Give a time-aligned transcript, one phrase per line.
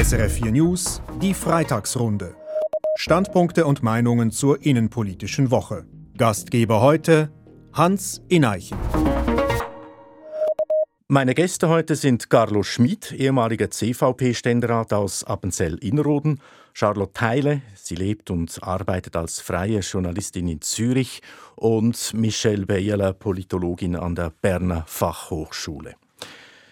[0.00, 2.34] SRF4 News, die Freitagsrunde.
[2.96, 5.84] Standpunkte und Meinungen zur innenpolitischen Woche.
[6.16, 7.30] Gastgeber heute
[7.74, 8.78] Hans Ineichen.
[11.06, 16.40] Meine Gäste heute sind Carlo Schmid, ehemaliger CVP-Ständerat aus Appenzell-Innerrhoden,
[16.72, 21.20] Charlotte Theile, sie lebt und arbeitet als freie Journalistin in Zürich
[21.56, 25.96] und Michelle Beyeler, Politologin an der Berner Fachhochschule.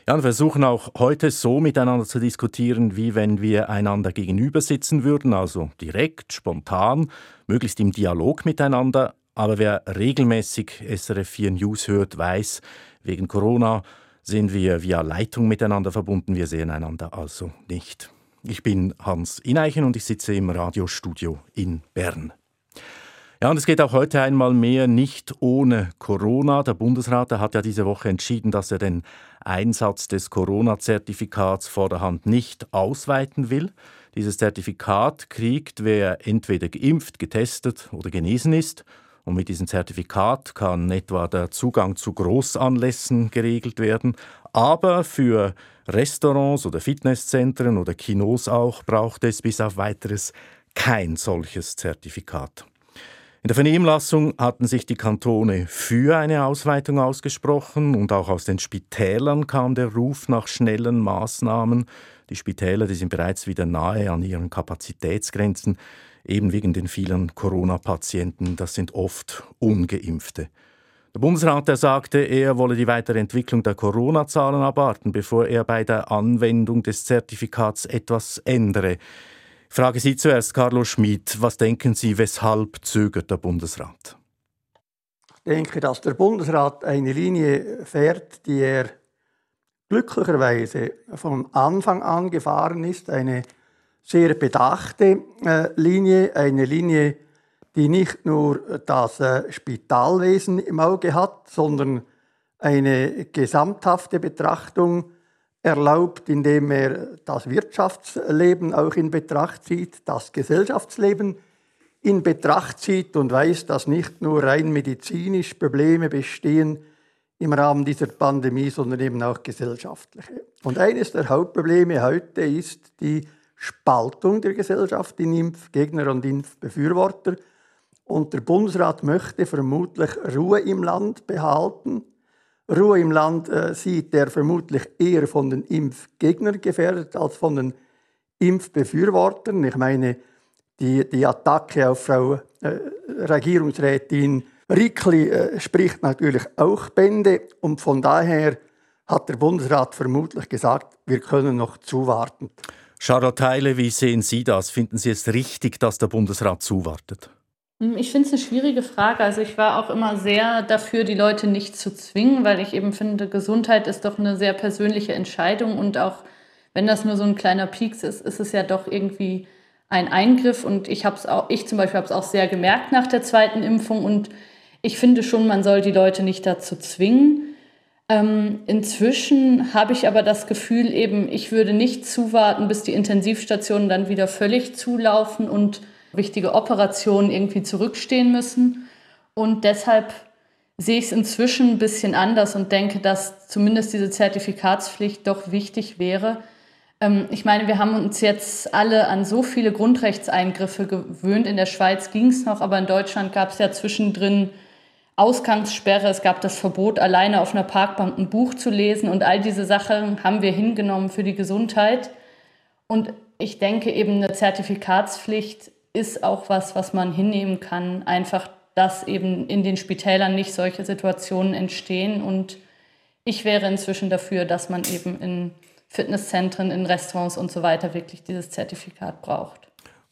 [0.09, 5.05] Ja, wir versuchen auch heute so miteinander zu diskutieren, wie wenn wir einander gegenüber sitzen
[5.05, 7.11] würden, also direkt, spontan,
[7.47, 9.17] möglichst im Dialog miteinander.
[9.35, 12.63] Aber wer regelmäßig SRF 4 News hört, weiß,
[13.03, 13.83] wegen Corona
[14.23, 16.37] sind wir via Leitung miteinander verbunden.
[16.37, 18.09] Wir sehen einander also nicht.
[18.45, 22.33] Ich bin Hans Ineichen und ich sitze im Radiostudio in Bern.
[23.41, 26.65] Ja, und es geht auch heute einmal mehr nicht ohne Corona.
[26.65, 29.05] Der Bundesrat der hat ja diese Woche entschieden, dass er den
[29.39, 33.71] Einsatz des Corona-Zertifikats vor der Hand nicht ausweiten will.
[34.17, 38.85] Dieses Zertifikat kriegt, wer entweder geimpft, getestet oder genesen ist.
[39.23, 44.17] Und mit diesem Zertifikat kann etwa der Zugang zu Großanlässen geregelt werden.
[44.53, 45.55] Aber für
[45.87, 50.33] Restaurants oder Fitnesszentren oder Kinos auch braucht es bis auf weiteres
[50.75, 52.65] kein solches Zertifikat.
[53.43, 58.59] In der Vernehmlassung hatten sich die Kantone für eine Ausweitung ausgesprochen und auch aus den
[58.59, 61.87] Spitälern kam der Ruf nach schnellen Maßnahmen.
[62.31, 65.79] Die Spitäler, die sind bereits wieder nahe an ihren Kapazitätsgrenzen
[66.29, 70.49] eben wegen den vielen Corona-Patienten, das sind oft ungeimpfte.
[71.15, 75.85] Der Bundesrat der sagte, er wolle die weitere Entwicklung der Corona-Zahlen abwarten, bevor er bei
[75.85, 78.99] der Anwendung des Zertifikats etwas ändere.
[79.69, 84.17] Frage Sie zuerst, Carlo Schmid, was denken Sie, weshalb zögert der Bundesrat?
[85.37, 88.91] Ich denke, dass der Bundesrat eine Linie fährt, die er
[89.89, 93.43] glücklicherweise von Anfang an gefahren ist, eine
[94.03, 97.17] sehr bedachte äh, Linie, eine Linie,
[97.77, 102.03] die nicht nur das äh, Spitalwesen im Auge hat, sondern
[102.59, 105.13] eine gesamthafte Betrachtung
[105.63, 111.37] erlaubt, indem er das Wirtschaftsleben auch in Betracht zieht, das Gesellschaftsleben
[112.01, 116.79] in Betracht zieht und weiß, dass nicht nur rein medizinisch Probleme bestehen
[117.39, 120.45] im Rahmen dieser Pandemie, sondern eben auch gesellschaftliche.
[120.65, 127.37] Und eines der Hauptprobleme heute ist die Spaltung der Gesellschaft in Impfgegner und Impfbefürworter.
[128.05, 132.05] Und der Bundesrat möchte vermutlich Ruhe im Land behalten.
[132.71, 137.75] Ruhe im Land äh, sieht er vermutlich eher von den Impfgegnern gefährdet als von den
[138.39, 139.65] Impfbefürwortern.
[139.65, 140.17] Ich meine,
[140.79, 147.43] die, die Attacke auf Frau äh, Regierungsrätin Rickli äh, spricht natürlich auch Bände.
[147.61, 148.59] Und von daher
[149.07, 152.51] hat der Bundesrat vermutlich gesagt, wir können noch zuwarten.
[152.99, 154.71] Charlotte Teile, wie sehen Sie das?
[154.71, 157.31] Finden Sie es richtig, dass der Bundesrat zuwartet?
[157.81, 159.23] Hm, ich finde es eine schwierige Frage.
[159.23, 162.93] Also ich war auch immer sehr dafür, die Leute nicht zu zwingen, weil ich eben
[162.93, 166.25] finde, Gesundheit ist doch eine sehr persönliche Entscheidung und auch
[166.75, 169.47] wenn das nur so ein kleiner Pieks ist, ist es ja doch irgendwie
[169.89, 172.93] ein Eingriff und ich habe es auch, ich zum Beispiel habe es auch sehr gemerkt
[172.93, 174.29] nach der zweiten Impfung und
[174.83, 177.55] ich finde schon, man soll die Leute nicht dazu zwingen.
[178.09, 183.89] Ähm, inzwischen habe ich aber das Gefühl, eben, ich würde nicht zuwarten, bis die Intensivstationen
[183.89, 185.81] dann wieder völlig zulaufen und
[186.13, 188.89] wichtige Operationen irgendwie zurückstehen müssen.
[189.35, 190.13] Und deshalb
[190.79, 195.99] sehe ich es inzwischen ein bisschen anders und denke, dass zumindest diese Zertifikatspflicht doch wichtig
[195.99, 196.39] wäre.
[197.01, 201.47] Ähm, ich meine, wir haben uns jetzt alle an so viele Grundrechtseingriffe gewöhnt.
[201.47, 204.51] In der Schweiz ging es noch, aber in Deutschland gab es ja zwischendrin
[205.17, 209.41] Ausgangssperre, es gab das Verbot, alleine auf einer Parkbank ein Buch zu lesen und all
[209.41, 212.11] diese Sachen haben wir hingenommen für die Gesundheit.
[212.87, 219.07] Und ich denke eben, eine Zertifikatspflicht ist auch was, was man hinnehmen kann, einfach, dass
[219.07, 222.23] eben in den Spitälern nicht solche Situationen entstehen.
[222.23, 222.59] Und
[223.25, 225.51] ich wäre inzwischen dafür, dass man eben in
[225.89, 229.69] Fitnesszentren, in Restaurants und so weiter wirklich dieses Zertifikat braucht.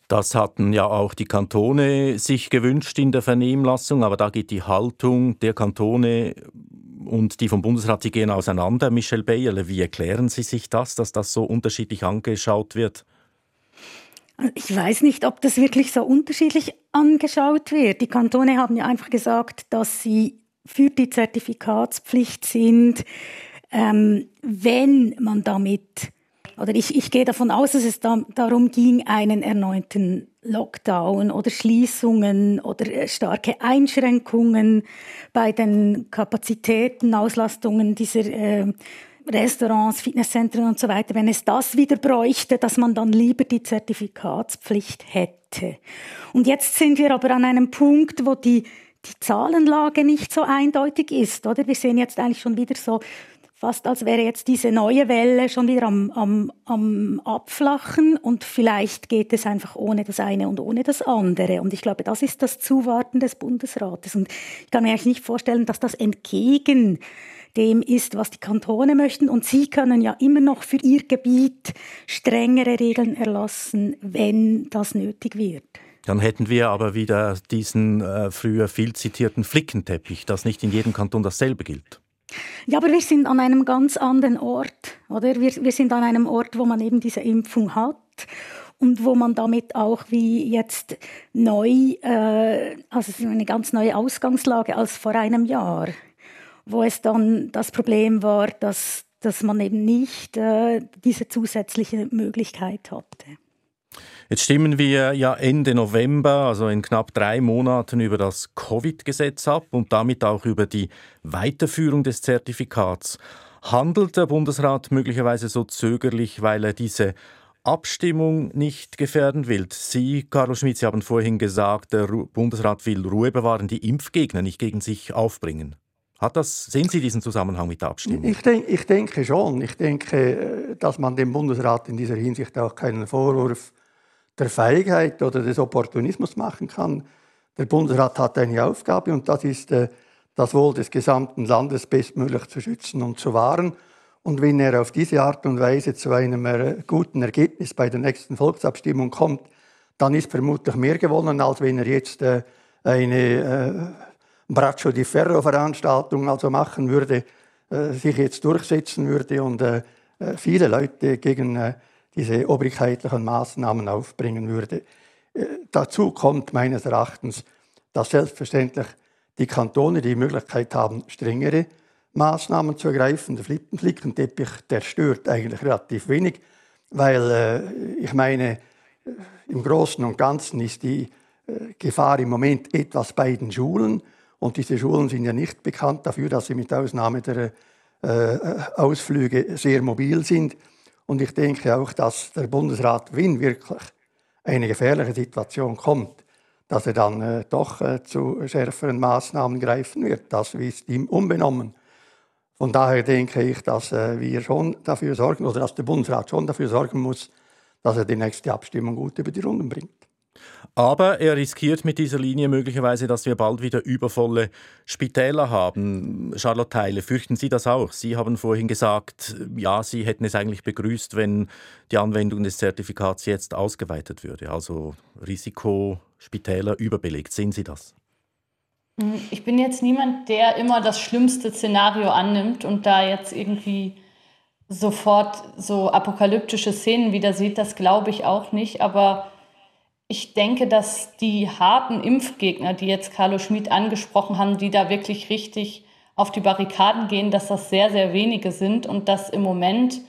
[0.08, 4.62] Das hatten ja auch die Kantone sich gewünscht in der Vernehmlassung, aber da geht die
[4.62, 6.34] Haltung der Kantone
[7.04, 8.90] und die vom Bundesrat, die gehen auseinander.
[8.90, 13.04] Michel Bayerle, wie erklären Sie sich das, dass das so unterschiedlich angeschaut wird?
[14.54, 18.00] Ich weiß nicht, ob das wirklich so unterschiedlich angeschaut wird.
[18.00, 23.04] Die Kantone haben ja einfach gesagt, dass sie für die Zertifikatspflicht sind,
[23.70, 26.12] ähm, wenn man damit
[26.58, 31.50] oder ich, ich gehe davon aus, dass es da, darum ging, einen erneuten Lockdown oder
[31.50, 34.84] Schließungen oder äh, starke Einschränkungen
[35.32, 38.72] bei den Kapazitäten, Auslastungen dieser äh,
[39.28, 43.62] Restaurants, Fitnesszentren und so weiter, wenn es das wieder bräuchte, dass man dann lieber die
[43.62, 45.78] Zertifikatspflicht hätte.
[46.32, 51.10] Und jetzt sind wir aber an einem Punkt, wo die, die Zahlenlage nicht so eindeutig
[51.10, 51.66] ist, oder?
[51.66, 53.00] Wir sehen jetzt eigentlich schon wieder so
[53.58, 59.08] fast als wäre jetzt diese neue Welle schon wieder am, am, am Abflachen und vielleicht
[59.08, 61.62] geht es einfach ohne das eine und ohne das andere.
[61.62, 64.14] Und ich glaube, das ist das Zuwarten des Bundesrates.
[64.14, 66.98] Und ich kann mir eigentlich nicht vorstellen, dass das entgegen
[67.56, 69.28] dem ist, was die Kantone möchten.
[69.28, 71.74] Und sie können ja immer noch für ihr Gebiet
[72.06, 75.64] strengere Regeln erlassen, wenn das nötig wird.
[76.04, 80.92] Dann hätten wir aber wieder diesen äh, früher viel zitierten Flickenteppich, dass nicht in jedem
[80.92, 82.00] Kanton dasselbe gilt.
[82.66, 85.40] Ja, aber wir sind an einem ganz anderen Ort, oder?
[85.40, 87.96] Wir, wir sind an einem Ort, wo man eben diese Impfung hat
[88.78, 90.96] und wo man damit auch wie jetzt
[91.32, 95.88] neu, äh, also eine ganz neue Ausgangslage als vor einem Jahr,
[96.66, 102.90] wo es dann das Problem war, dass, dass man eben nicht äh, diese zusätzliche Möglichkeit
[102.90, 103.38] hatte.
[104.28, 109.66] Jetzt stimmen wir ja Ende November, also in knapp drei Monaten, über das Covid-Gesetz ab
[109.70, 110.88] und damit auch über die
[111.22, 113.18] Weiterführung des Zertifikats.
[113.62, 117.14] Handelt der Bundesrat möglicherweise so zögerlich, weil er diese
[117.62, 119.68] Abstimmung nicht gefährden will?
[119.72, 124.58] Sie, Carlo Schmidt, Sie haben vorhin gesagt, der Bundesrat will Ruhe bewahren, die Impfgegner nicht
[124.58, 125.76] gegen sich aufbringen.
[126.18, 128.24] Hat das, sehen Sie diesen Zusammenhang mit der Abstimmung?
[128.24, 129.60] Ich, denk, ich denke schon.
[129.60, 133.72] Ich denke, dass man dem Bundesrat in dieser Hinsicht auch keinen Vorwurf
[134.38, 137.04] der Feigheit oder des Opportunismus machen kann.
[137.58, 139.88] Der Bundesrat hat eine Aufgabe und das ist, äh,
[140.34, 143.74] das Wohl des gesamten Landes bestmöglich zu schützen und zu wahren.
[144.22, 148.00] Und wenn er auf diese Art und Weise zu einem äh, guten Ergebnis bei der
[148.00, 149.42] nächsten Volksabstimmung kommt,
[149.98, 152.42] dann ist vermutlich mehr gewonnen, als wenn er jetzt äh,
[152.84, 153.94] eine
[154.48, 157.24] Braccio di Ferro Veranstaltung also machen würde,
[157.68, 159.62] sich jetzt durchsetzen würde und
[160.36, 161.74] viele Leute gegen
[162.16, 164.82] diese obrigkeitlichen Maßnahmen aufbringen würde.
[165.34, 167.44] Äh, dazu kommt meines Erachtens,
[167.92, 168.86] dass selbstverständlich
[169.38, 171.66] die Kantone die Möglichkeit haben, strengere
[172.14, 173.36] Maßnahmen zu ergreifen.
[173.36, 176.40] Der Flickenteppich, der stört eigentlich relativ wenig,
[176.90, 178.58] weil äh, ich meine,
[179.04, 179.10] äh,
[179.48, 181.08] im Großen und Ganzen ist die
[181.46, 184.02] äh, Gefahr im Moment etwas bei den Schulen.
[184.38, 187.52] Und diese Schulen sind ja nicht bekannt dafür, dass sie mit Ausnahme der
[188.02, 188.38] äh,
[188.76, 190.56] Ausflüge sehr mobil sind.
[191.06, 193.82] Und ich denke auch, dass der Bundesrat, wenn wirklich
[194.44, 196.24] eine gefährliche Situation kommt,
[196.68, 200.32] dass er dann äh, doch äh, zu schärferen Maßnahmen greifen wird.
[200.32, 201.74] Das ist ihm unbenommen.
[202.56, 206.46] Von daher denke ich, dass äh, wir schon dafür sorgen, oder dass der Bundesrat schon
[206.46, 207.30] dafür sorgen muss,
[207.82, 210.05] dass er die nächste Abstimmung gut über die Runden bringt.
[210.78, 214.50] Aber er riskiert mit dieser Linie möglicherweise, dass wir bald wieder übervolle
[214.84, 216.34] Spitäler haben.
[216.36, 217.92] Charlotte Teile, fürchten Sie das auch?
[217.92, 221.48] Sie haben vorhin gesagt, ja, Sie hätten es eigentlich begrüßt, wenn
[221.90, 224.50] die Anwendung des Zertifikats jetzt ausgeweitet würde.
[224.50, 224.94] Also
[225.26, 227.32] Risiko Spitäler überbelegt.
[227.32, 227.94] Sehen Sie das?
[229.30, 233.96] Ich bin jetzt niemand, der immer das schlimmste Szenario annimmt und da jetzt irgendwie
[234.68, 237.56] sofort so apokalyptische Szenen wieder sieht.
[237.56, 238.82] Das glaube ich auch nicht.
[238.82, 239.32] Aber
[240.08, 245.30] ich denke, dass die harten Impfgegner, die jetzt Carlo Schmid angesprochen haben, die da wirklich
[245.30, 250.00] richtig auf die Barrikaden gehen, dass das sehr, sehr wenige sind und dass im Moment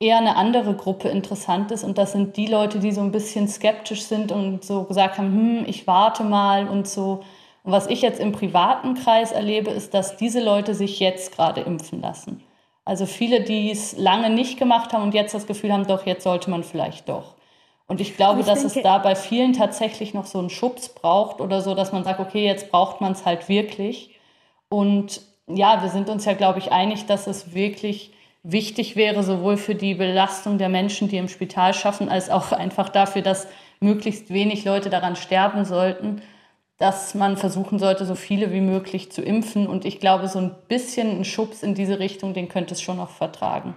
[0.00, 1.82] eher eine andere Gruppe interessant ist.
[1.82, 5.32] Und das sind die Leute, die so ein bisschen skeptisch sind und so gesagt haben,
[5.32, 7.24] hm, ich warte mal und so.
[7.64, 11.62] Und was ich jetzt im privaten Kreis erlebe, ist, dass diese Leute sich jetzt gerade
[11.62, 12.42] impfen lassen.
[12.84, 16.22] Also viele, die es lange nicht gemacht haben und jetzt das Gefühl haben, doch, jetzt
[16.22, 17.34] sollte man vielleicht doch.
[17.88, 20.90] Und ich glaube, ich dass denke, es da bei vielen tatsächlich noch so einen Schubs
[20.90, 24.14] braucht oder so, dass man sagt, okay, jetzt braucht man es halt wirklich.
[24.68, 29.56] Und ja, wir sind uns ja, glaube ich, einig, dass es wirklich wichtig wäre, sowohl
[29.56, 33.48] für die Belastung der Menschen, die im Spital schaffen, als auch einfach dafür, dass
[33.80, 36.20] möglichst wenig Leute daran sterben sollten,
[36.76, 39.66] dass man versuchen sollte, so viele wie möglich zu impfen.
[39.66, 42.98] Und ich glaube, so ein bisschen ein Schubs in diese Richtung, den könnte es schon
[42.98, 43.74] noch vertragen.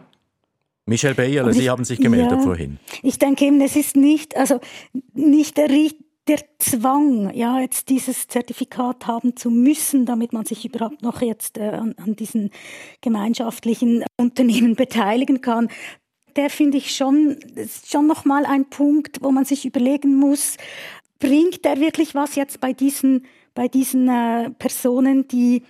[0.85, 2.79] Michel Bayerle, Sie haben sich gemeldet ja, vorhin.
[3.03, 4.59] Ich denke eben, es ist nicht, also
[5.13, 5.69] nicht der,
[6.27, 11.57] der Zwang, ja, jetzt dieses Zertifikat haben zu müssen, damit man sich überhaupt noch jetzt
[11.57, 12.51] äh, an, an diesen
[13.01, 15.69] gemeinschaftlichen Unternehmen beteiligen kann.
[16.35, 20.57] Der finde ich schon, ist schon nochmal ein Punkt, wo man sich überlegen muss,
[21.19, 25.63] bringt der wirklich was jetzt bei diesen, bei diesen äh, Personen, die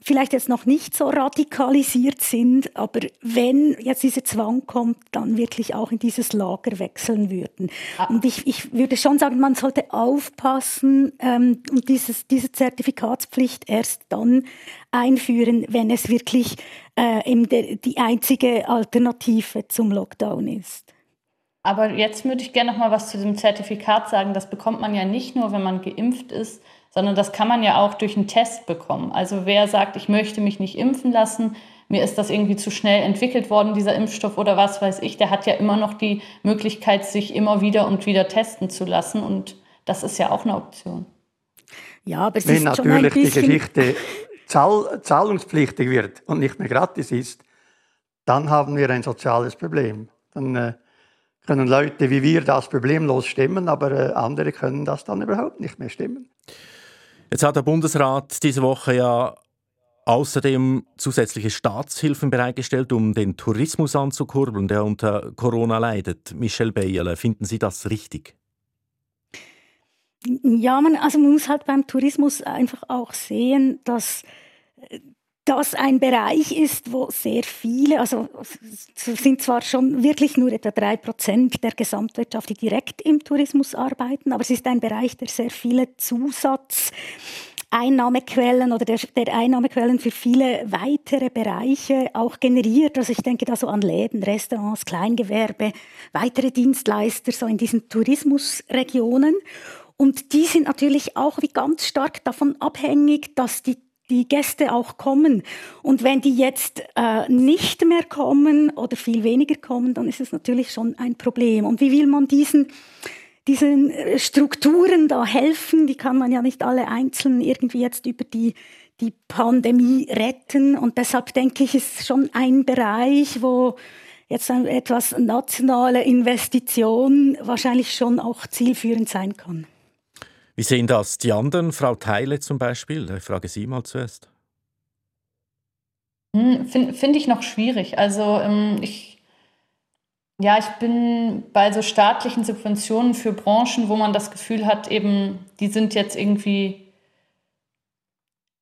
[0.00, 5.74] vielleicht jetzt noch nicht so radikalisiert sind, aber wenn jetzt dieser Zwang kommt, dann wirklich
[5.74, 7.70] auch in dieses Lager wechseln würden.
[7.98, 8.06] Ah.
[8.06, 14.02] Und ich, ich würde schon sagen, man sollte aufpassen ähm, und dieses, diese Zertifikatspflicht erst
[14.08, 14.44] dann
[14.90, 16.56] einführen, wenn es wirklich
[16.96, 20.94] äh, eben der, die einzige Alternative zum Lockdown ist.
[21.62, 24.32] Aber jetzt würde ich gerne noch mal was zu dem Zertifikat sagen.
[24.32, 26.62] Das bekommt man ja nicht nur, wenn man geimpft ist,
[26.98, 29.12] sondern das kann man ja auch durch einen Test bekommen.
[29.12, 31.54] Also wer sagt, ich möchte mich nicht impfen lassen,
[31.86, 35.30] mir ist das irgendwie zu schnell entwickelt worden, dieser Impfstoff oder was weiß ich, der
[35.30, 39.22] hat ja immer noch die Möglichkeit, sich immer wieder und wieder testen zu lassen.
[39.22, 41.06] Und das ist ja auch eine Option.
[42.04, 43.94] Ja, aber es Wenn ist natürlich die Geschichte
[44.46, 47.44] zahl zahlungspflichtig wird und nicht mehr gratis ist,
[48.24, 50.08] dann haben wir ein soziales Problem.
[50.34, 50.72] Dann äh,
[51.46, 55.78] können Leute wie wir das problemlos stemmen, aber äh, andere können das dann überhaupt nicht
[55.78, 56.28] mehr stemmen.
[57.30, 59.34] Jetzt hat der Bundesrat diese Woche ja
[60.06, 66.34] außerdem zusätzliche Staatshilfen bereitgestellt, um den Tourismus anzukurbeln, der unter Corona leidet.
[66.34, 68.34] Michel Bayerle, finden Sie das richtig?
[70.24, 74.24] Ja, man, also man muss halt beim Tourismus einfach auch sehen, dass
[75.48, 78.28] das ein Bereich ist, wo sehr viele, also
[78.94, 84.32] sind zwar schon wirklich nur etwa drei Prozent der Gesamtwirtschaft, die direkt im Tourismus arbeiten,
[84.32, 90.66] aber es ist ein Bereich, der sehr viele Zusatzeinnahmequellen oder der, der, Einnahmequellen für viele
[90.66, 92.98] weitere Bereiche auch generiert.
[92.98, 95.72] Also ich denke da so an Läden, Restaurants, Kleingewerbe,
[96.12, 99.34] weitere Dienstleister so in diesen Tourismusregionen.
[99.96, 103.78] Und die sind natürlich auch wie ganz stark davon abhängig, dass die
[104.10, 105.42] die Gäste auch kommen.
[105.82, 110.32] Und wenn die jetzt äh, nicht mehr kommen oder viel weniger kommen, dann ist es
[110.32, 111.66] natürlich schon ein Problem.
[111.66, 112.68] Und wie will man diesen,
[113.46, 115.86] diesen äh, Strukturen da helfen?
[115.86, 118.54] Die kann man ja nicht alle einzeln irgendwie jetzt über die,
[119.00, 120.76] die Pandemie retten.
[120.76, 123.76] Und deshalb denke ich, ist schon ein Bereich, wo
[124.28, 129.66] jetzt eine etwas nationale Investition wahrscheinlich schon auch zielführend sein kann.
[130.58, 131.70] Wie sehen das die anderen?
[131.70, 133.08] Frau Teile zum Beispiel?
[133.16, 134.28] Ich frage Sie mal zuerst.
[136.34, 137.96] Hm, Finde find ich noch schwierig.
[137.96, 139.22] Also ähm, ich,
[140.40, 145.38] ja, ich bin bei so staatlichen Subventionen für Branchen, wo man das Gefühl hat, eben,
[145.60, 146.92] die sind jetzt irgendwie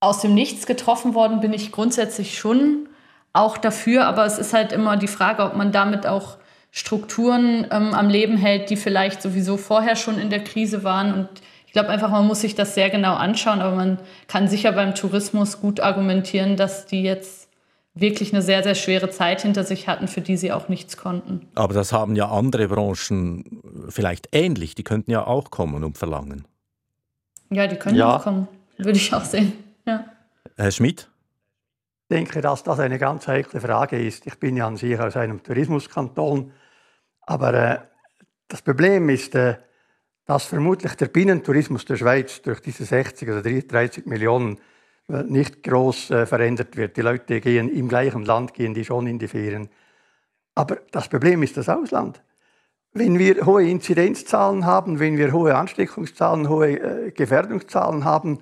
[0.01, 2.91] aus dem Nichts getroffen worden, bin ich grundsätzlich schon
[3.33, 4.05] auch dafür.
[4.05, 6.37] Aber es ist halt immer die Frage, ob man damit auch
[6.71, 11.29] Strukturen ähm, am Leben hält, die vielleicht sowieso vorher schon in der Krise waren und
[11.77, 15.61] glaube einfach, man muss sich das sehr genau anschauen, aber man kann sicher beim Tourismus
[15.61, 17.51] gut argumentieren, dass die jetzt
[17.93, 21.47] wirklich eine sehr, sehr schwere Zeit hinter sich hatten, für die sie auch nichts konnten.
[21.55, 24.75] Aber das haben ja andere Branchen vielleicht ähnlich.
[24.75, 26.47] Die könnten ja auch kommen und verlangen.
[27.51, 28.17] Ja, die können ja.
[28.17, 29.53] auch kommen, würde ich auch sehen.
[29.87, 30.07] Ja.
[30.57, 31.11] Herr Schmidt?
[32.09, 34.27] Ich denke, dass das eine ganz heikle Frage ist.
[34.27, 36.53] Ich bin ja an sich aus einem Tourismuskanton.
[37.21, 37.79] Aber äh,
[38.49, 39.57] das Problem ist, äh,
[40.27, 44.59] dass vermutlich der Binnentourismus der Schweiz durch diese 60 oder 30 Millionen
[45.09, 46.97] äh, nicht groß äh, verändert wird.
[46.97, 49.69] Die Leute gehen im gleichen Land, gehen die schon in die Ferien.
[50.57, 52.21] Aber das Problem ist das Ausland.
[52.93, 58.41] Wenn wir hohe Inzidenzzahlen haben, wenn wir hohe Ansteckungszahlen, hohe äh, Gefährdungszahlen haben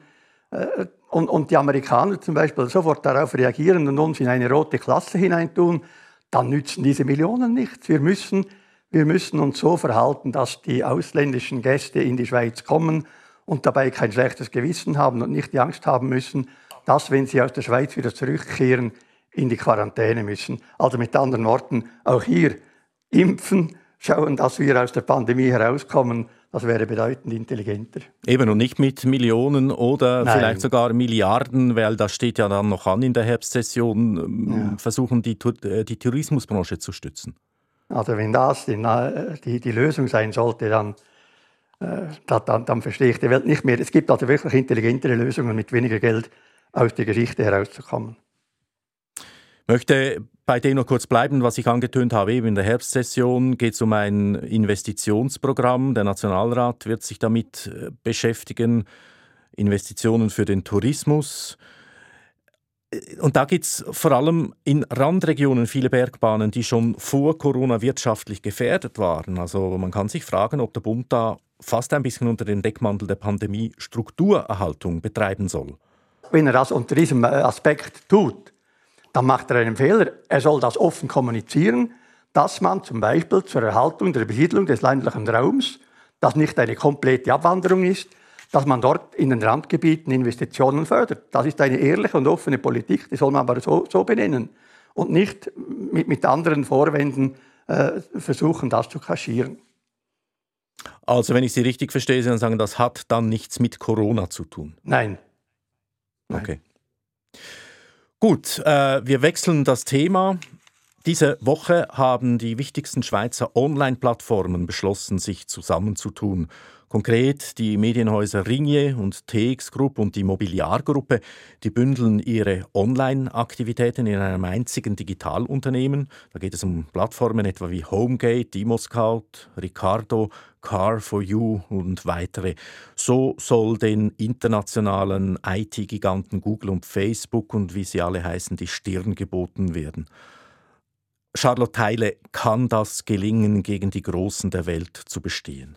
[1.11, 5.19] und, und, die Amerikaner zum Beispiel sofort darauf reagieren und uns in eine rote Klasse
[5.19, 5.83] hineintun,
[6.31, 7.89] dann nützen diese Millionen nichts.
[7.89, 8.47] Wir müssen
[8.95, 13.09] wir müssen uns so verhalten, dass die ausländischen Gäste in die Schweiz kommen
[13.45, 16.49] und dabei kein schlechtes Gewissen haben und nicht die Angst haben müssen,
[16.87, 18.93] dass, wenn sie aus der Schweiz wieder zurückkehren,
[19.33, 20.61] in die Quarantäne müssen.
[20.79, 22.57] Also mit anderen Worten, auch hier
[23.11, 26.27] impfen, schauen, dass wir aus der Pandemie herauskommen.
[26.53, 28.01] Das wäre bedeutend intelligenter.
[28.29, 30.39] Eben und nicht mit Millionen oder Nein.
[30.39, 34.79] vielleicht sogar Milliarden, weil das steht ja dann noch an in der Herbstsession, ähm, ja.
[34.79, 37.35] versuchen die, äh, die Tourismusbranche zu stützen.
[37.89, 38.77] Also wenn das die,
[39.45, 40.95] die, die Lösung sein sollte, dann,
[41.81, 43.79] äh, dann, dann verstehe ich die Welt nicht mehr.
[43.79, 46.31] Es gibt also wirklich intelligentere Lösungen, mit weniger Geld
[46.73, 48.17] aus der Geschichte herauszukommen.
[49.17, 52.33] Ich möchte bei dem noch kurz bleiben, was ich angetönt habe.
[52.35, 55.95] Eben in der Herbstsession geht es um ein Investitionsprogramm.
[55.95, 58.85] Der Nationalrat wird sich damit äh, beschäftigen.
[59.57, 61.57] Investitionen für den Tourismus
[63.21, 68.43] und da gibt es vor allem in Randregionen viele Bergbahnen, die schon vor Corona wirtschaftlich
[68.43, 69.39] gefährdet waren.
[69.39, 73.09] Also man kann sich fragen, ob der Bund da fast ein bisschen unter dem Deckmantel
[73.09, 75.75] der Pandemie Strukturerhaltung betreiben soll.
[76.31, 78.53] Wenn er das unter diesem äh, Aspekt tut,
[79.13, 80.13] dann macht er einen Fehler.
[80.29, 81.93] Er soll das offen kommunizieren,
[82.33, 85.79] dass man zum Beispiel zur Erhaltung der Besiedlung des ländlichen Raums,
[86.21, 88.09] das nicht eine komplette Abwanderung ist,
[88.55, 91.25] dass man dort in den Randgebieten Investitionen fördert.
[91.33, 94.49] Das ist eine ehrliche und offene Politik, die soll man aber so, so benennen
[94.95, 97.35] und nicht mit, mit anderen Vorwänden
[97.67, 99.59] äh, versuchen, das zu kaschieren.
[101.05, 104.45] Also, wenn ich Sie richtig verstehe, Sie sagen, das hat dann nichts mit Corona zu
[104.45, 104.77] tun.
[104.85, 105.19] Nein.
[106.29, 106.41] Nein.
[106.41, 106.61] Okay.
[108.21, 110.39] Gut, äh, wir wechseln das Thema.
[111.07, 116.49] Diese Woche haben die wichtigsten Schweizer Online-Plattformen beschlossen, sich zusammenzutun.
[116.89, 121.21] Konkret die Medienhäuser Ringier und TX Group und die Mobiliargruppe,
[121.63, 126.09] die bündeln ihre Online-Aktivitäten in einem einzigen Digitalunternehmen.
[126.33, 130.31] Da geht es um Plattformen etwa wie Homegate, DemoScout, Ricardo,
[130.63, 132.55] Car for You und weitere.
[132.97, 139.15] So soll den internationalen IT-Giganten Google und Facebook und wie sie alle heißen, die Stirn
[139.15, 140.07] geboten werden.
[141.37, 145.77] Charlotte Teile, kann das gelingen, gegen die Großen der Welt zu bestehen?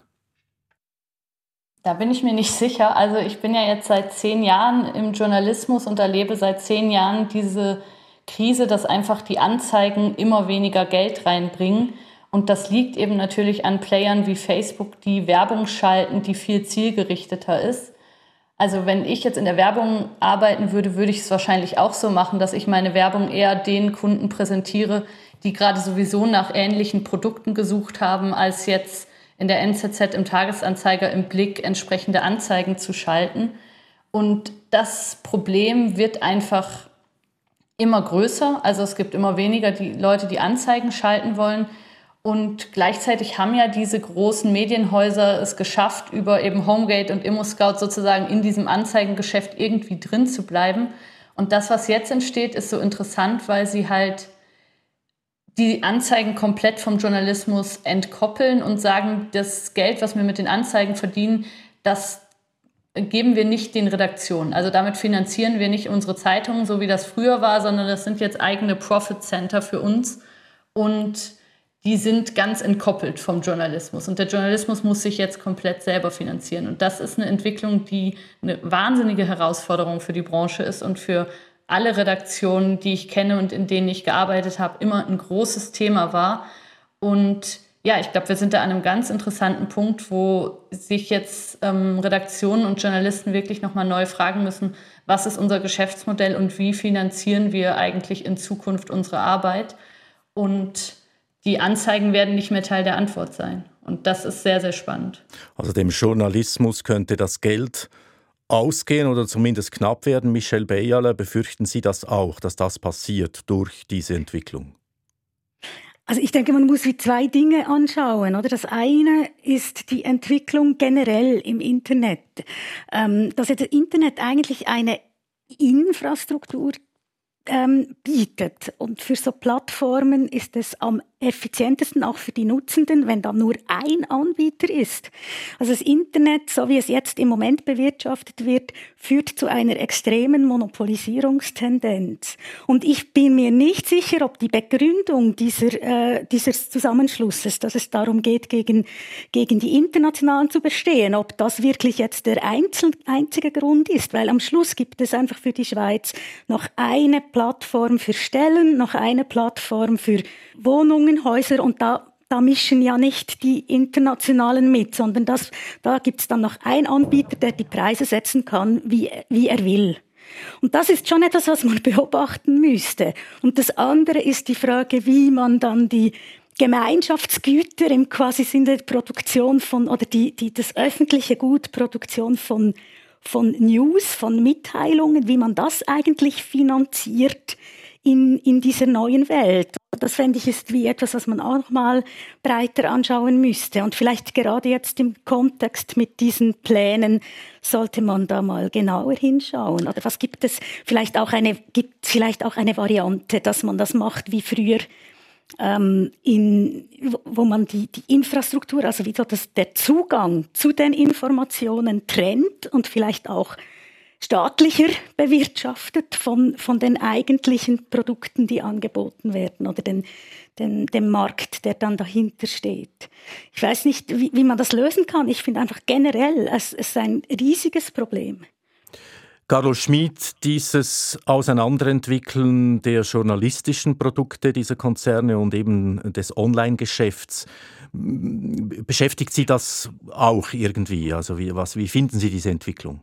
[1.83, 2.95] Da bin ich mir nicht sicher.
[2.95, 7.29] Also ich bin ja jetzt seit zehn Jahren im Journalismus und erlebe seit zehn Jahren
[7.29, 7.81] diese
[8.27, 11.93] Krise, dass einfach die Anzeigen immer weniger Geld reinbringen.
[12.29, 17.61] Und das liegt eben natürlich an Playern wie Facebook, die Werbung schalten, die viel zielgerichteter
[17.61, 17.93] ist.
[18.57, 22.09] Also wenn ich jetzt in der Werbung arbeiten würde, würde ich es wahrscheinlich auch so
[22.09, 25.05] machen, dass ich meine Werbung eher den Kunden präsentiere,
[25.43, 31.11] die gerade sowieso nach ähnlichen Produkten gesucht haben, als jetzt in der NZZ im Tagesanzeiger
[31.11, 33.51] im Blick entsprechende Anzeigen zu schalten.
[34.11, 36.89] Und das Problem wird einfach
[37.77, 38.61] immer größer.
[38.63, 41.67] Also es gibt immer weniger die Leute, die Anzeigen schalten wollen.
[42.23, 48.27] Und gleichzeitig haben ja diese großen Medienhäuser es geschafft, über eben Homegate und ImmoScout sozusagen
[48.27, 50.87] in diesem Anzeigengeschäft irgendwie drin zu bleiben.
[51.35, 54.27] Und das, was jetzt entsteht, ist so interessant, weil sie halt
[55.57, 60.95] die Anzeigen komplett vom Journalismus entkoppeln und sagen, das Geld, was wir mit den Anzeigen
[60.95, 61.45] verdienen,
[61.83, 62.21] das
[62.93, 64.53] geben wir nicht den Redaktionen.
[64.53, 68.19] Also damit finanzieren wir nicht unsere Zeitungen, so wie das früher war, sondern das sind
[68.19, 70.21] jetzt eigene Profit Center für uns
[70.73, 71.37] und
[71.83, 74.07] die sind ganz entkoppelt vom Journalismus.
[74.07, 76.67] Und der Journalismus muss sich jetzt komplett selber finanzieren.
[76.67, 81.27] Und das ist eine Entwicklung, die eine wahnsinnige Herausforderung für die Branche ist und für
[81.67, 86.13] alle Redaktionen, die ich kenne und in denen ich gearbeitet habe, immer ein großes Thema
[86.13, 86.45] war.
[86.99, 91.59] Und ja, ich glaube, wir sind da an einem ganz interessanten Punkt, wo sich jetzt
[91.61, 96.73] ähm, Redaktionen und Journalisten wirklich nochmal neu fragen müssen, was ist unser Geschäftsmodell und wie
[96.73, 99.75] finanzieren wir eigentlich in Zukunft unsere Arbeit.
[100.33, 100.95] Und
[101.45, 103.65] die Anzeigen werden nicht mehr Teil der Antwort sein.
[103.81, 105.23] Und das ist sehr, sehr spannend.
[105.55, 107.89] Also dem Journalismus könnte das Geld
[108.47, 110.31] ausgehen oder zumindest knapp werden.
[110.31, 114.75] Michel Beyerle, befürchten Sie das auch, dass das passiert durch diese Entwicklung?
[116.05, 118.35] Also ich denke, man muss wie zwei Dinge anschauen.
[118.35, 122.21] Oder das eine ist die Entwicklung generell im Internet,
[122.93, 125.01] ähm, dass das Internet eigentlich eine
[125.59, 126.71] Infrastruktur
[127.47, 128.73] ähm, bietet.
[128.77, 133.55] Und für so Plattformen ist es am effizientesten auch für die Nutzenden, wenn da nur
[133.67, 135.09] ein Anbieter ist.
[135.57, 140.45] Also das Internet, so wie es jetzt im Moment bewirtschaftet wird, führt zu einer extremen
[140.45, 142.37] Monopolisierungstendenz.
[142.67, 147.89] Und ich bin mir nicht sicher, ob die Begründung dieser, äh, dieses Zusammenschlusses, dass es
[147.89, 148.85] darum geht, gegen,
[149.31, 154.29] gegen die Internationalen zu bestehen, ob das wirklich jetzt der einzel einzige Grund ist, weil
[154.29, 156.13] am Schluss gibt es einfach für die Schweiz
[156.47, 157.36] noch eine Plattform
[157.99, 160.23] für Stellen, noch eine Plattform für
[160.55, 166.19] Wohnungen, Häuser und da da mischen ja nicht die Internationalen mit, sondern das, da gibt
[166.19, 169.97] es dann noch einen Anbieter, der die Preise setzen kann, wie, wie er will.
[170.61, 173.13] Und das ist schon etwas, was man beobachten müsste.
[173.41, 176.11] Und das andere ist die Frage, wie man dann die
[176.59, 182.73] Gemeinschaftsgüter im quasi Sinne der Produktion von, oder die, die, das öffentliche Gut, Produktion von,
[183.27, 187.57] von News, von Mitteilungen, wie man das eigentlich finanziert,
[188.07, 189.75] in, in dieser neuen Welt.
[189.99, 192.03] Das fände ich ist wie etwas, was man auch noch mal
[192.41, 193.83] breiter anschauen müsste.
[193.83, 197.19] Und vielleicht gerade jetzt im Kontext mit diesen Plänen
[197.61, 199.87] sollte man da mal genauer hinschauen.
[199.87, 203.93] Oder was gibt es vielleicht auch eine, gibt vielleicht auch eine Variante, dass man das
[203.93, 204.79] macht wie früher
[205.59, 206.89] ähm, in,
[207.25, 212.67] wo man die, die Infrastruktur, also wie so das, der Zugang zu den Informationen trennt
[212.67, 213.55] und vielleicht auch
[214.19, 220.03] staatlicher bewirtschaftet von, von den eigentlichen Produkten, die angeboten werden oder den,
[220.57, 223.09] den, dem Markt, der dann dahinter steht.
[223.53, 225.27] Ich weiß nicht, wie, wie man das lösen kann.
[225.27, 228.45] Ich finde einfach generell, es, es ist ein riesiges Problem.
[229.49, 237.45] Carlos Schmid, dieses Auseinanderentwickeln der journalistischen Produkte dieser Konzerne und eben des Online-Geschäfts,
[237.93, 241.13] beschäftigt Sie das auch irgendwie?
[241.13, 242.99] Also wie, was, wie finden Sie diese Entwicklung?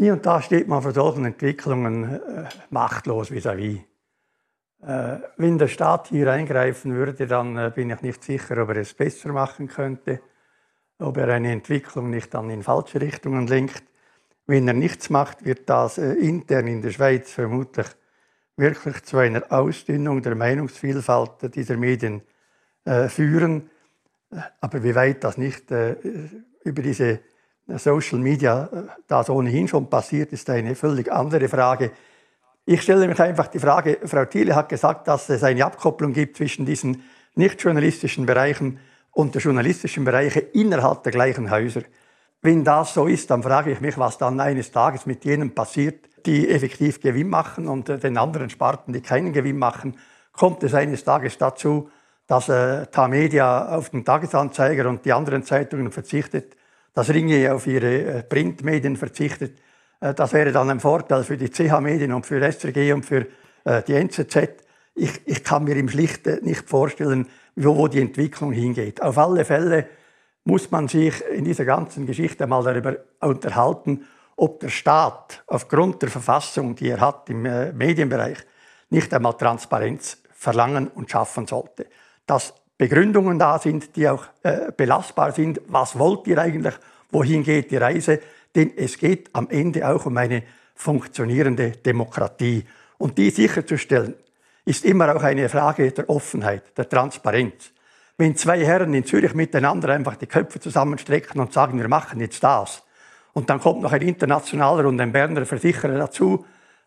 [0.00, 3.78] Hier und da steht man vor solchen Entwicklungen äh, machtlos vis-à-vis.
[3.78, 5.16] -vis.
[5.16, 8.78] Äh, wenn der Staat hier eingreifen würde, dann äh, bin ich nicht sicher, ob er
[8.78, 10.20] es besser machen könnte,
[10.98, 13.87] ob er eine Entwicklung nicht dann in falsche Richtungen lenkt.
[14.50, 17.86] Wenn er nichts macht, wird das äh, intern in der Schweiz vermutlich
[18.56, 22.22] wirklich zu einer Ausdünnung der Meinungsvielfalt dieser Medien
[22.86, 23.68] äh, führen.
[24.62, 25.96] Aber wie weit das nicht äh,
[26.64, 27.20] über diese
[27.66, 28.70] Social Media
[29.06, 31.92] das ohnehin schon passiert, ist eine völlig andere Frage.
[32.64, 36.38] Ich stelle mich einfach die Frage, Frau Thiele hat gesagt, dass es eine Abkopplung gibt
[36.38, 37.02] zwischen diesen
[37.34, 38.78] nicht journalistischen Bereichen
[39.12, 41.82] und der journalistischen Bereiche innerhalb der gleichen Häuser.
[42.40, 46.08] Wenn das so ist, dann frage ich mich, was dann eines Tages mit jenen passiert,
[46.24, 49.96] die effektiv Gewinn machen und äh, den anderen Sparten, die keinen Gewinn machen.
[50.32, 51.90] Kommt es eines Tages dazu,
[52.28, 56.56] dass äh, Tamedia auf den Tagesanzeiger und die anderen Zeitungen verzichtet,
[56.94, 59.58] dass Ringe auf ihre äh, Printmedien verzichtet.
[60.00, 63.26] Äh, das wäre dann ein Vorteil für die CH-Medien und für SRG und für
[63.64, 64.36] äh, die NZZ.
[64.94, 69.02] Ich, ich kann mir im Schlichten nicht vorstellen, wo, wo die Entwicklung hingeht.
[69.02, 69.88] Auf alle Fälle
[70.48, 76.08] muss man sich in dieser ganzen Geschichte mal darüber unterhalten, ob der Staat aufgrund der
[76.08, 78.38] Verfassung, die er hat im äh, Medienbereich,
[78.88, 81.86] nicht einmal Transparenz verlangen und schaffen sollte.
[82.26, 85.60] Dass Begründungen da sind, die auch äh, belastbar sind.
[85.66, 86.74] Was wollt ihr eigentlich?
[87.10, 88.18] Wohin geht die Reise?
[88.54, 92.64] Denn es geht am Ende auch um eine funktionierende Demokratie.
[92.96, 94.14] Und die sicherzustellen,
[94.64, 97.70] ist immer auch eine Frage der Offenheit, der Transparenz
[98.18, 102.42] wenn zwei Herren in Zürich miteinander einfach die Köpfe zusammenstrecken und sagen, wir machen jetzt
[102.42, 102.82] das,
[103.32, 106.44] und dann kommt noch ein internationaler und ein Berner Versicherer dazu,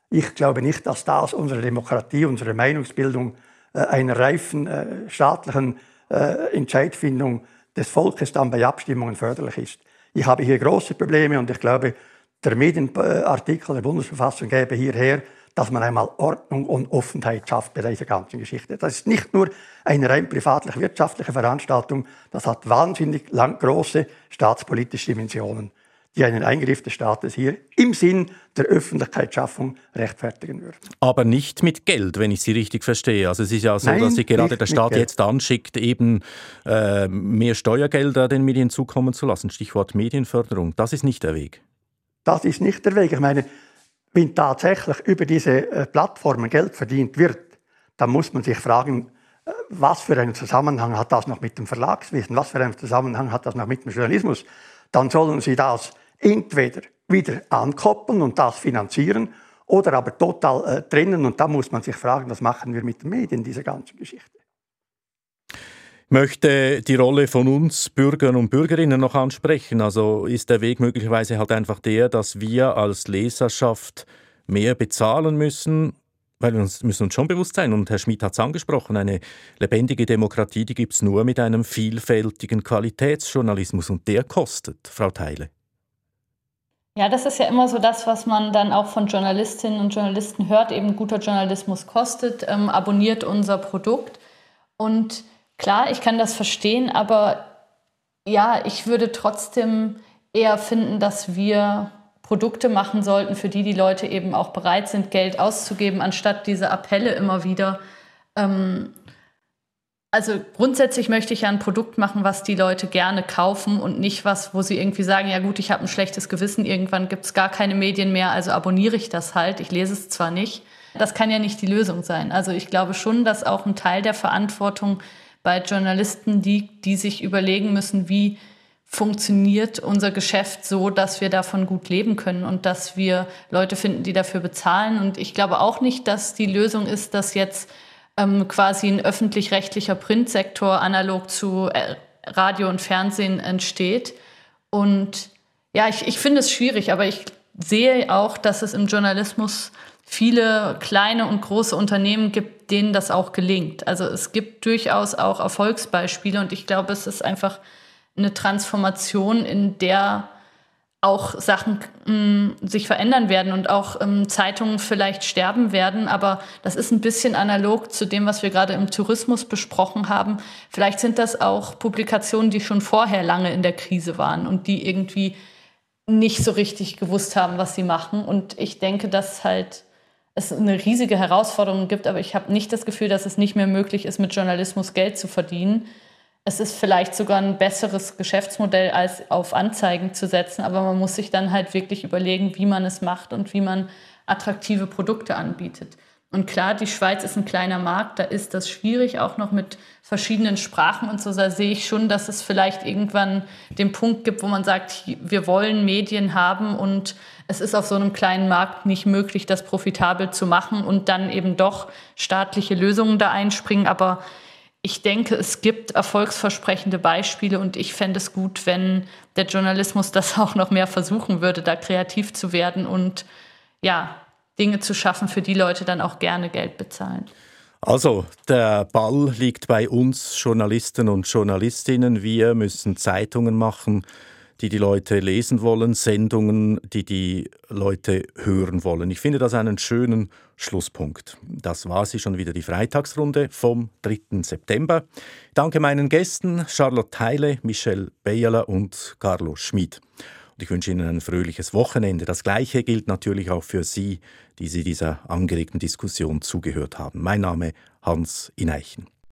[0.09, 3.35] ich glaube nicht, dass das unsere Demokratie, unsere Meinungsbildung
[3.73, 5.77] äh, einer reifen äh, staatlichen
[6.09, 7.45] äh, Entscheidfindung
[7.77, 9.79] des Volkes dann bei Abstimmungen förderlich ist.
[10.13, 11.95] Ich habe hier große Probleme und ich glaube,
[12.43, 15.21] der Medienartikel der Bundesverfassung gäbe hierher
[15.55, 18.77] dass man einmal Ordnung und Offenheit schafft bei dieser ganzen Geschichte.
[18.77, 19.49] Das ist nicht nur
[19.83, 25.71] eine rein privatlich-wirtschaftliche Veranstaltung, das hat wahnsinnig lang große staatspolitische Dimensionen,
[26.15, 30.77] die einen Eingriff des Staates hier im Sinn der Öffentlichkeitsschaffung rechtfertigen würden.
[30.99, 33.27] Aber nicht mit Geld, wenn ich Sie richtig verstehe.
[33.27, 36.21] Also es ist ja so, Nein, dass sich gerade der Staat jetzt anschickt, eben
[36.65, 39.49] äh, mehr Steuergelder den Medien zukommen zu lassen.
[39.49, 40.75] Stichwort Medienförderung.
[40.75, 41.61] Das ist nicht der Weg.
[42.23, 43.13] Das ist nicht der Weg.
[43.13, 43.45] Ich meine,
[44.13, 47.60] wenn tatsächlich über diese äh, Plattformen Geld verdient wird,
[47.97, 49.12] dann muss man sich fragen,
[49.45, 53.32] äh, was für einen Zusammenhang hat das noch mit dem Verlagswesen, was für einen Zusammenhang
[53.32, 54.45] hat das noch mit dem Journalismus.
[54.91, 59.34] Dann sollen Sie das entweder wieder ankoppeln und das finanzieren
[59.65, 61.26] oder aber total äh, trennen.
[61.26, 64.40] Und da muss man sich fragen, was machen wir mit den Medien, diese ganze Geschichte
[66.12, 69.80] möchte die Rolle von uns Bürgern und Bürgerinnen noch ansprechen.
[69.82, 74.06] Also ist der Weg möglicherweise halt einfach der, dass wir als Leserschaft
[74.45, 75.93] mehr bezahlen müssen,
[76.39, 79.21] weil wir uns, müssen uns schon bewusst sein, und Herr Schmidt hat es angesprochen, eine
[79.60, 85.50] lebendige Demokratie, die gibt es nur mit einem vielfältigen Qualitätsjournalismus und der kostet, Frau Teile.
[86.97, 90.50] Ja, das ist ja immer so das, was man dann auch von Journalistinnen und Journalisten
[90.50, 90.74] hört.
[90.74, 94.19] Eben guter Journalismus kostet, ähm, abonniert unser Produkt.
[94.76, 95.24] Und
[95.62, 97.45] Klar, ich kann das verstehen, aber
[98.28, 99.97] ja, ich würde trotzdem
[100.34, 101.91] eher finden, dass wir
[102.24, 106.71] Produkte machen sollten, für die die Leute eben auch bereit sind, Geld auszugeben, anstatt diese
[106.71, 107.80] Appelle immer wieder.
[108.36, 108.95] Ähm,
[110.10, 114.26] also grundsätzlich möchte ich ja ein Produkt machen, was die Leute gerne kaufen und nicht
[114.26, 117.36] was, wo sie irgendwie sagen, ja gut, ich habe ein schlechtes Gewissen, irgendwann gibt es
[117.36, 120.63] gar keine Medien mehr, also abonniere ich das halt, ich lese es zwar nicht.
[120.95, 122.32] Das kann ja nicht die Lösung sein.
[122.32, 125.04] Also ich glaube schon, dass auch ein Teil der Verantwortung
[125.43, 128.38] bei Journalisten liegt, die sich überlegen müssen, wie
[128.86, 134.04] funktioniert unser Geschäft so, dass wir davon gut leben können und dass wir Leute finden,
[134.04, 134.99] die dafür bezahlen.
[134.99, 137.69] Und ich glaube auch nicht, dass die Lösung ist, dass jetzt
[138.17, 141.95] ähm, quasi ein öffentlich-rechtlicher Printsektor analog zu äh,
[142.27, 144.13] Radio und Fernsehen entsteht.
[144.69, 145.30] Und
[145.73, 147.23] ja, ich, ich finde es schwierig, aber ich
[147.58, 149.71] sehe auch, dass es im Journalismus
[150.12, 153.88] viele kleine und große Unternehmen gibt, denen das auch gelingt.
[153.88, 157.60] Also es gibt durchaus auch Erfolgsbeispiele und ich glaube, es ist einfach
[158.17, 160.28] eine Transformation, in der
[161.00, 166.10] auch Sachen mh, mm, sich verändern werden und auch ähm, Zeitungen vielleicht sterben werden.
[166.10, 170.38] Aber das ist ein bisschen analog zu dem, was wir gerade im Tourismus besprochen haben.
[170.69, 174.86] Vielleicht sind das auch Publikationen, die schon vorher lange in der Krise waren und die
[174.86, 175.38] irgendwie
[176.06, 178.26] nicht so richtig gewusst haben, was sie machen.
[178.26, 179.86] Und ich denke, dass halt
[180.35, 183.67] es eine riesige Herausforderung gibt, aber ich habe nicht das Gefühl, dass es nicht mehr
[183.67, 185.87] möglich ist, mit Journalismus Geld zu verdienen.
[186.45, 191.15] Es ist vielleicht sogar ein besseres Geschäftsmodell, als auf Anzeigen zu setzen, aber man muss
[191.15, 193.89] sich dann halt wirklich überlegen, wie man es macht und wie man
[194.25, 195.97] attraktive Produkte anbietet.
[196.33, 199.77] Und klar, die Schweiz ist ein kleiner Markt, da ist das schwierig, auch noch mit
[200.01, 201.33] verschiedenen Sprachen und so.
[201.33, 205.45] Da sehe ich schon, dass es vielleicht irgendwann den Punkt gibt, wo man sagt, wir
[205.45, 207.15] wollen Medien haben und
[207.47, 211.29] es ist auf so einem kleinen Markt nicht möglich, das profitabel zu machen und dann
[211.29, 213.85] eben doch staatliche Lösungen da einspringen.
[213.85, 214.23] Aber
[214.81, 219.03] ich denke, es gibt erfolgsversprechende Beispiele und ich fände es gut, wenn
[219.35, 223.25] der Journalismus das auch noch mehr versuchen würde, da kreativ zu werden und
[223.81, 224.15] ja,
[224.62, 227.26] Dinge zu schaffen, für die Leute dann auch gerne Geld bezahlen.
[227.82, 232.21] Also, der Ball liegt bei uns Journalisten und Journalistinnen.
[232.21, 234.06] Wir müssen Zeitungen machen,
[234.62, 239.10] die die Leute lesen wollen, Sendungen, die die Leute hören wollen.
[239.10, 241.38] Ich finde das einen schönen Schlusspunkt.
[241.41, 244.43] Das war sie schon wieder die Freitagsrunde vom 3.
[244.43, 245.06] September.
[245.56, 250.02] Danke meinen Gästen Charlotte Heile, Michelle Beyerler und Carlo Schmid.
[250.62, 252.26] Ich wünsche Ihnen ein fröhliches Wochenende.
[252.26, 254.19] Das Gleiche gilt natürlich auch für Sie,
[254.60, 257.21] die Sie dieser angeregten Diskussion zugehört haben.
[257.21, 259.08] Mein Name Hans Ineichen.